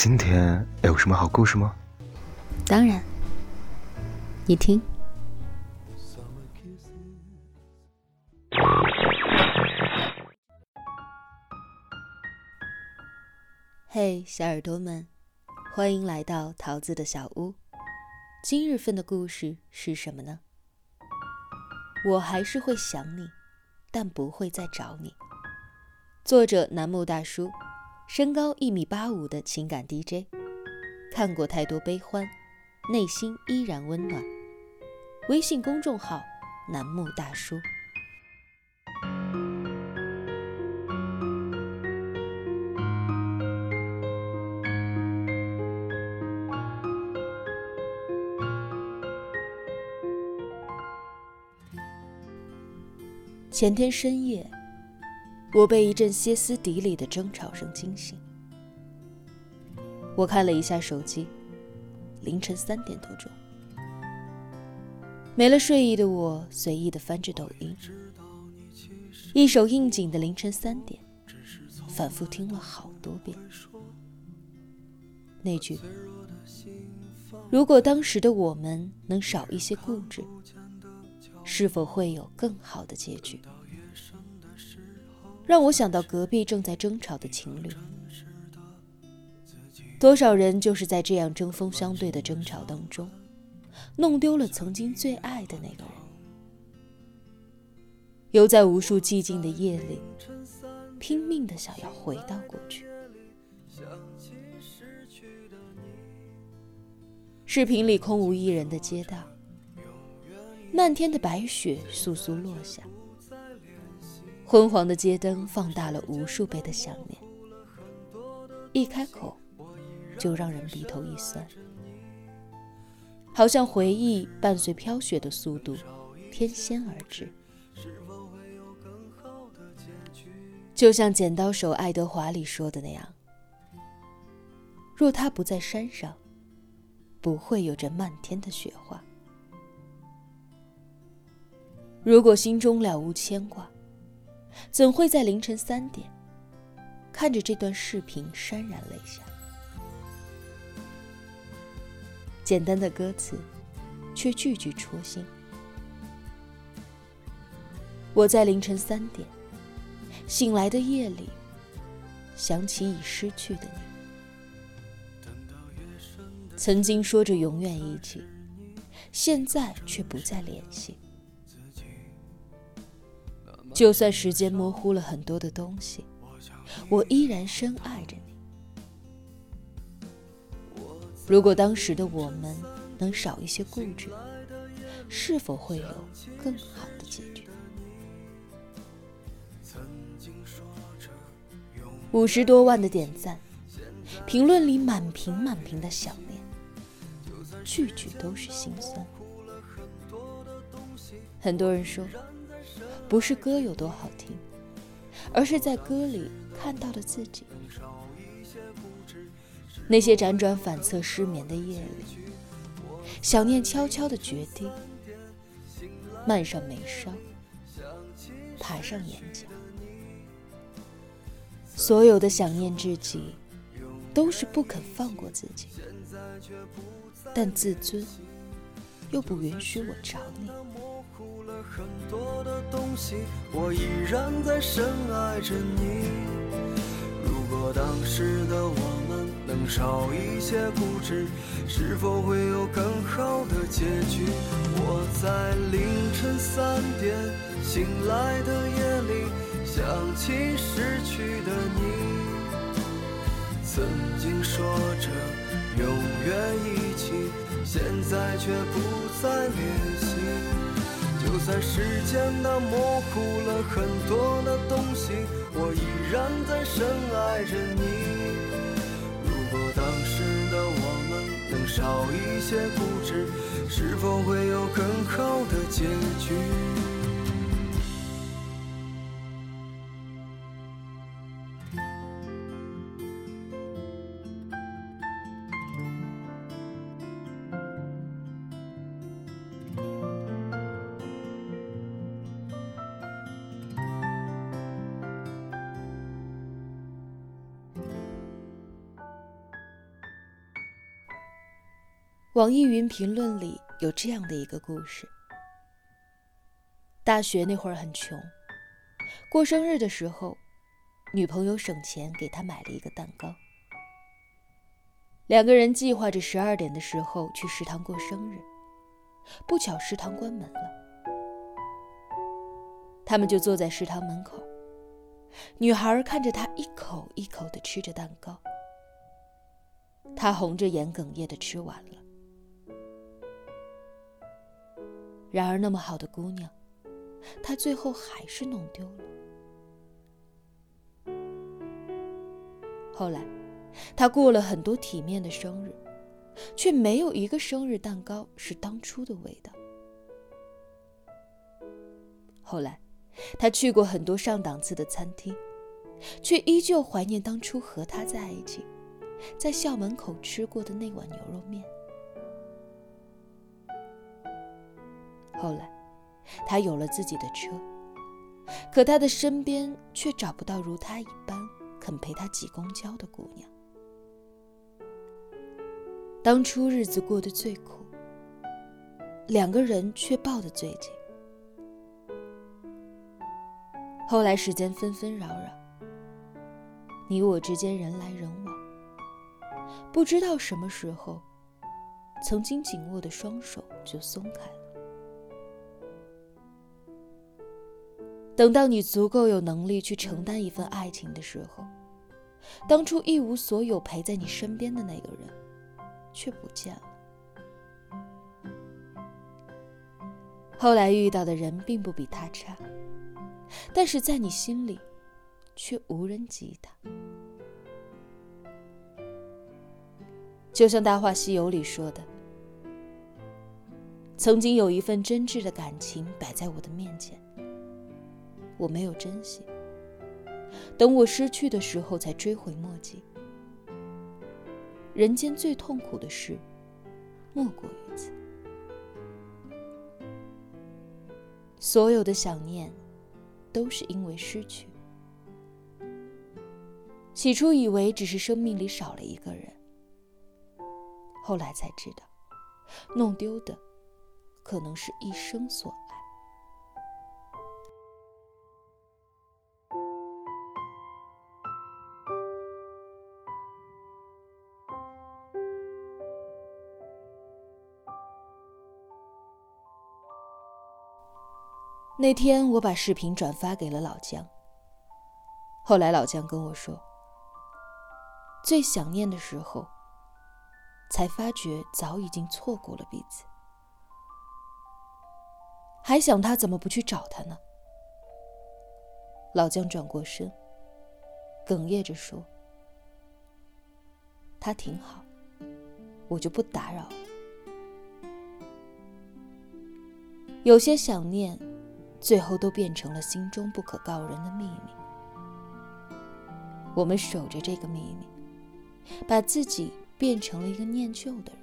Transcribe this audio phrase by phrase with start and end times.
[0.00, 1.74] 今天有什么好故事吗？
[2.64, 3.02] 当然，
[4.46, 4.80] 你听。
[13.88, 15.08] 嘿，小耳朵们，
[15.74, 17.56] 欢迎来到桃子的小屋。
[18.44, 20.38] 今日份的故事是什么呢？
[22.08, 23.28] 我还是会想你，
[23.90, 25.12] 但不会再找你。
[26.24, 27.50] 作者楠木大叔，
[28.10, 30.26] 身高一米八五的情感 DJ，
[31.12, 32.26] 看过太多悲欢，
[32.90, 34.20] 内心依然温暖。
[35.28, 36.20] 微信公众号
[36.72, 37.54] 楠木大叔。
[53.50, 54.50] 前天深夜，
[55.54, 58.18] 我被一阵歇斯底里的争吵声惊醒。
[60.16, 61.26] 我看了一下手机，
[62.22, 63.30] 凌晨三点多钟。
[65.34, 67.76] 没了睡意的我，随意的翻着抖音，
[69.32, 71.00] 一首应景的《凌晨三点》，
[71.88, 73.36] 反复听了好多遍。
[75.40, 75.78] 那句
[77.50, 80.22] “如果当时的我们能少一些固执”。
[81.50, 83.40] 是否会有更好的结局？
[85.48, 87.70] 让我想到隔壁正在争吵的情侣。
[89.98, 93.10] 多少人就是在这样针锋相对的争吵当中，
[93.96, 95.92] 弄丢了曾经最爱的那个人。
[98.32, 99.98] 又在无数寂静的夜里，
[100.98, 102.84] 拼命的想要回到过去。
[107.46, 109.16] 视频里空无一人的街道。
[110.74, 112.82] 漫天的白雪簌簌落下，
[114.50, 117.22] 昏黄的街灯放大了无数倍的想念。
[118.72, 119.36] 一开口，
[120.18, 121.46] 就让人鼻头一酸，
[123.34, 125.76] 好像回忆伴随飘雪的速度，
[126.32, 127.30] 天仙而至。
[130.74, 133.06] 就像剪刀手爱德华里说的那样
[134.96, 136.14] ：“若他不在山上，
[137.20, 138.98] 不会有这漫天的雪花。”
[142.02, 143.68] 如果心中了无牵挂，
[144.70, 146.08] 怎会在凌晨三点
[147.12, 149.22] 看着这段视频潸然泪下？
[152.44, 153.38] 简单的歌词，
[154.14, 155.24] 却句句戳心。
[158.14, 159.26] 我在凌晨三点
[160.26, 161.28] 醒来的夜里，
[162.36, 163.70] 想起已失去的你。
[166.56, 168.24] 曾经说着永远一起，
[169.12, 170.96] 现在却不再联系。
[173.78, 176.04] 就算时间模糊了很多的东西，
[176.88, 178.34] 我依然深爱着你。
[181.28, 182.56] 如果当时的我们
[182.98, 184.08] 能少一些固执，
[185.08, 185.84] 是否会有
[186.42, 187.46] 更好的结局？
[192.10, 193.38] 五十多万的点赞，
[194.26, 196.40] 评论里满屏满屏的想念，
[197.62, 199.06] 句句都是心酸。
[201.40, 202.04] 很多人说。
[203.08, 204.36] 不是歌有多好听，
[205.32, 206.30] 而是在歌里
[206.60, 207.44] 看到了自己。
[209.88, 212.04] 那些辗转反侧、失眠的夜里，
[213.22, 214.70] 想念悄悄的决定，
[216.26, 217.10] 漫上眉梢，
[218.60, 219.46] 爬上眼角。
[221.74, 223.34] 所有的想念至极，
[224.12, 225.68] 都是不肯放过自己，
[227.34, 228.04] 但自尊
[229.10, 230.50] 又不允许我找你。
[231.76, 233.16] 很多的东西，
[233.52, 233.80] 我依
[234.10, 236.08] 然在深爱着你。
[237.24, 238.74] 如果当时的我
[239.08, 241.26] 们能少一些固执，
[241.68, 244.26] 是否会有更好的结局？
[244.76, 247.14] 我在凌晨三点
[247.62, 249.12] 醒来的夜里，
[249.64, 249.84] 想
[250.16, 251.80] 起失去的你。
[253.64, 253.84] 曾
[254.18, 254.64] 经说
[255.00, 255.08] 着
[255.78, 255.86] 永
[256.26, 256.28] 远
[256.64, 257.30] 一起，
[257.64, 258.80] 现在却不
[259.22, 259.56] 再联
[260.00, 260.77] 系。
[261.24, 265.12] 就算时间它模糊了很多的东西，
[265.52, 265.80] 我依
[266.12, 267.82] 然在深爱着你。
[269.24, 271.10] 如果当时的我们
[271.50, 273.26] 能少一些固执，
[273.68, 275.84] 是否会有更好的结
[276.20, 276.77] 局？
[302.38, 305.08] 网易云评论里有这样的一个故事：
[307.02, 308.16] 大学那会儿很穷，
[309.28, 310.36] 过生日的时候，
[311.12, 313.34] 女朋友省钱给他买了一个蛋糕。
[315.26, 318.38] 两个人计划着十二点的时候去食堂过生日，
[319.48, 320.60] 不巧食堂关门了，
[323.04, 324.40] 他们就坐在食堂门口。
[325.58, 328.40] 女孩看着他一口一口的吃着蛋糕，
[330.14, 331.97] 他红着眼哽咽的吃完了。
[335.30, 336.48] 然而，那么好的姑娘，
[337.42, 339.04] 他最后还是弄丢了。
[342.92, 343.24] 后来，
[343.94, 345.72] 他过了很多体面的生日，
[346.56, 349.52] 却没有一个生日蛋糕是当初的味道。
[352.42, 352.80] 后来，
[353.38, 355.36] 他去过很多上档次的餐厅，
[356.22, 358.64] 却依旧怀念当初和他在一起，
[359.36, 361.62] 在校门口吃过的那碗牛肉面。
[365.40, 365.70] 后来，
[366.46, 367.50] 他有了自己的车，
[368.72, 371.38] 可他的身边却找不到如他一般
[371.80, 373.48] 肯陪他挤公交的姑娘。
[376.22, 377.86] 当初日子过得最苦，
[379.28, 380.92] 两个人却抱得最紧。
[384.08, 385.88] 后来时间纷纷扰扰，
[387.08, 388.54] 你我之间人来人往，
[389.92, 391.22] 不知道什么时候，
[392.22, 394.57] 曾经紧握的双手就松开了。
[398.38, 401.64] 等到你足够有能力去承担一份爱情的时候，
[402.68, 405.28] 当初一无所有陪在你身边的那个人，
[406.12, 406.82] 却不见了。
[410.56, 412.56] 后来遇到的人并不比他差，
[413.74, 414.78] 但是在你心里，
[415.56, 416.70] 却无人及他。
[420.52, 422.00] 就像《大话西游》里说的
[424.16, 427.20] ：“曾经有一份真挚的感情摆在我的面前。”
[428.58, 429.42] 我没有珍惜，
[430.76, 433.02] 等我失去的时候才追悔莫及。
[434.94, 436.36] 人间最痛苦的事，
[437.32, 438.12] 莫过于此。
[441.60, 442.72] 所有的想念，
[443.52, 444.68] 都是因为失去。
[447.14, 449.52] 起初以为只是生命里少了一个人，
[451.24, 452.04] 后来才知道，
[452.94, 453.56] 弄丢的，
[454.42, 455.97] 可能是一生所爱。
[472.00, 474.24] 那天我把视频转发给了老姜。
[475.64, 476.80] 后来老姜跟我说，
[478.44, 479.66] 最想念的时候，
[480.92, 483.24] 才发觉早已经错过了彼此，
[485.82, 487.36] 还想他怎么不去找他呢？
[489.34, 490.32] 老姜转过身，
[491.44, 492.24] 哽咽着说
[494.38, 495.02] ：“他挺好，
[496.06, 496.92] 我就不打扰了。
[500.44, 501.36] 有些想念。”
[502.00, 504.70] 最后都变成了心中不可告人的秘密。
[506.74, 508.06] 我们守着这个秘密，
[509.06, 511.40] 把自己变成了一个念旧的人。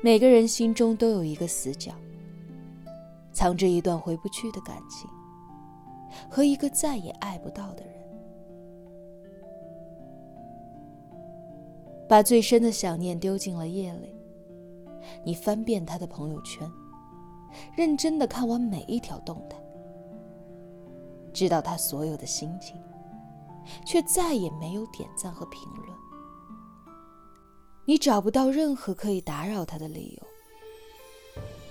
[0.00, 1.92] 每个人心中都有一个死角，
[3.32, 5.08] 藏着一段回不去的感情，
[6.30, 7.94] 和一个再也爱不到的人。
[12.06, 14.14] 把最深的想念丢进了夜里，
[15.24, 16.70] 你翻遍他的朋友圈。
[17.76, 19.56] 认真的看完每一条动态，
[21.32, 22.76] 知道他所有的心情，
[23.86, 25.88] 却再也没有点赞和评论。
[27.86, 30.26] 你找不到任何可以打扰他的理由，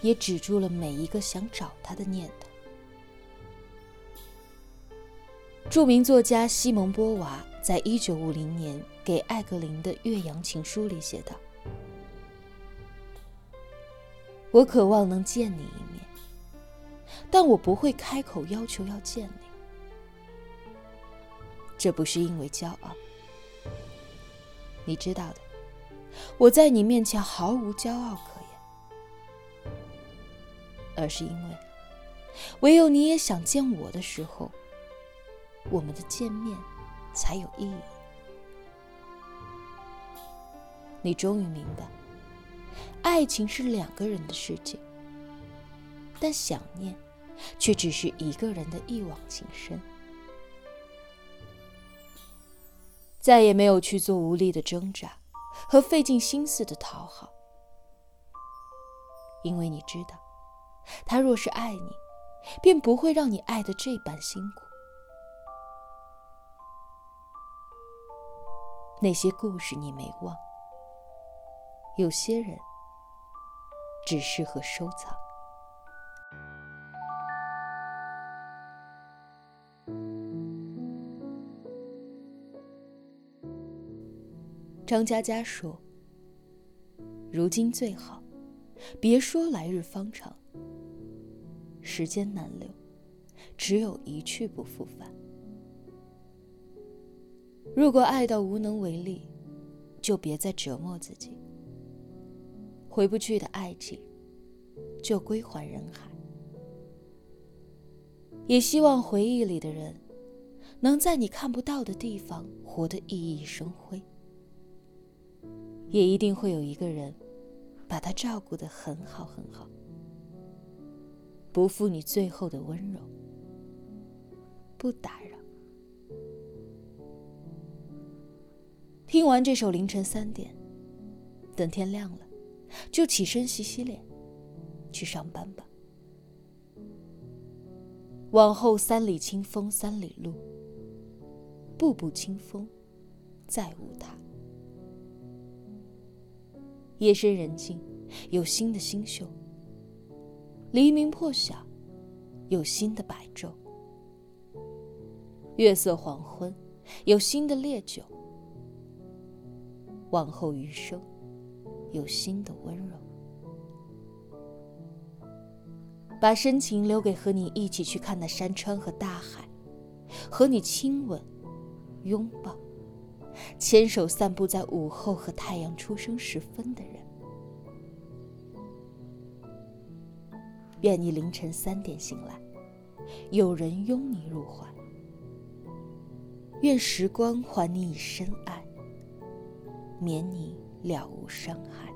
[0.02, 2.48] 也止住了每一个想找他的念头。
[5.70, 11.34] 著名作家西蒙波娃在一九五零年给艾格林的《岳阳情书》里写道。
[14.54, 16.00] 我渴望能见你一面，
[17.32, 19.34] 但我不会开口要求要见你。
[21.76, 22.92] 这不是因为骄傲，
[24.86, 25.38] 你知道的，
[26.38, 28.40] 我在你面前毫无骄傲可
[29.66, 29.74] 言，
[30.98, 31.58] 而是因为，
[32.60, 34.52] 唯有你也想见我的时候，
[35.72, 36.56] 我们的见面
[37.12, 37.76] 才有意义。
[41.02, 41.88] 你终于明白。
[43.02, 44.80] 爱情是两个人的事情，
[46.20, 46.96] 但想念
[47.60, 49.80] 却只是一个人的一往情深。
[53.20, 55.18] 再也没有去做无力的挣扎，
[55.70, 57.30] 和费尽心思的讨好，
[59.44, 60.20] 因为你知道，
[61.06, 61.92] 他若是爱你，
[62.62, 64.64] 便不会让你爱得这般辛苦。
[69.02, 70.36] 那些故事你没忘，
[71.96, 72.58] 有些人
[74.08, 75.16] 只适合收藏。
[84.88, 85.80] 张嘉佳说
[87.32, 88.22] ：“如今最好，
[89.00, 90.36] 别说来日方长。
[91.82, 92.68] 时间难留，
[93.56, 95.14] 只有一去不复返。
[97.76, 99.30] 如果爱到无能为力，
[100.02, 101.38] 就别再折磨自己。
[102.94, 104.00] 回不去的爱情，
[105.02, 106.08] 就归还人海。
[108.46, 110.00] 也希望回忆里的人，
[110.80, 114.00] 能在你看不到的地方活得熠熠生辉。”
[115.90, 117.12] 也一定会有一个人，
[117.88, 119.68] 把他照顾得很好很好，
[121.52, 123.00] 不负你最后的温柔，
[124.78, 125.36] 不打扰。
[129.08, 130.56] 听完这首凌晨三点，
[131.56, 132.20] 等天亮了，
[132.92, 134.04] 就起身洗洗脸，
[134.92, 135.66] 去上班吧。
[138.32, 140.34] 往后三里清风三里路，
[141.78, 142.68] 步步清风，
[143.48, 144.18] 再无他。
[146.98, 147.80] 夜深人静，
[148.30, 149.26] 有新的星宿；
[150.72, 151.56] 黎明破晓，
[152.50, 153.50] 有新的白昼；
[155.58, 156.54] 月色黄昏，
[157.06, 158.02] 有新的烈酒。
[160.12, 161.02] 往后余生，
[161.94, 162.96] 有新的温柔。
[166.20, 169.48] 把深情留给和你一起去看那山川和大海，
[170.30, 171.22] 和你亲吻、
[172.04, 172.56] 拥抱。
[173.58, 176.94] 牵手散步在午后和太阳出生时分的人，
[180.82, 182.40] 愿你凌晨三点醒来，
[183.32, 184.68] 有人拥你入怀。
[186.62, 188.64] 愿时光还你以深爱，
[190.00, 191.93] 免你了无伤害。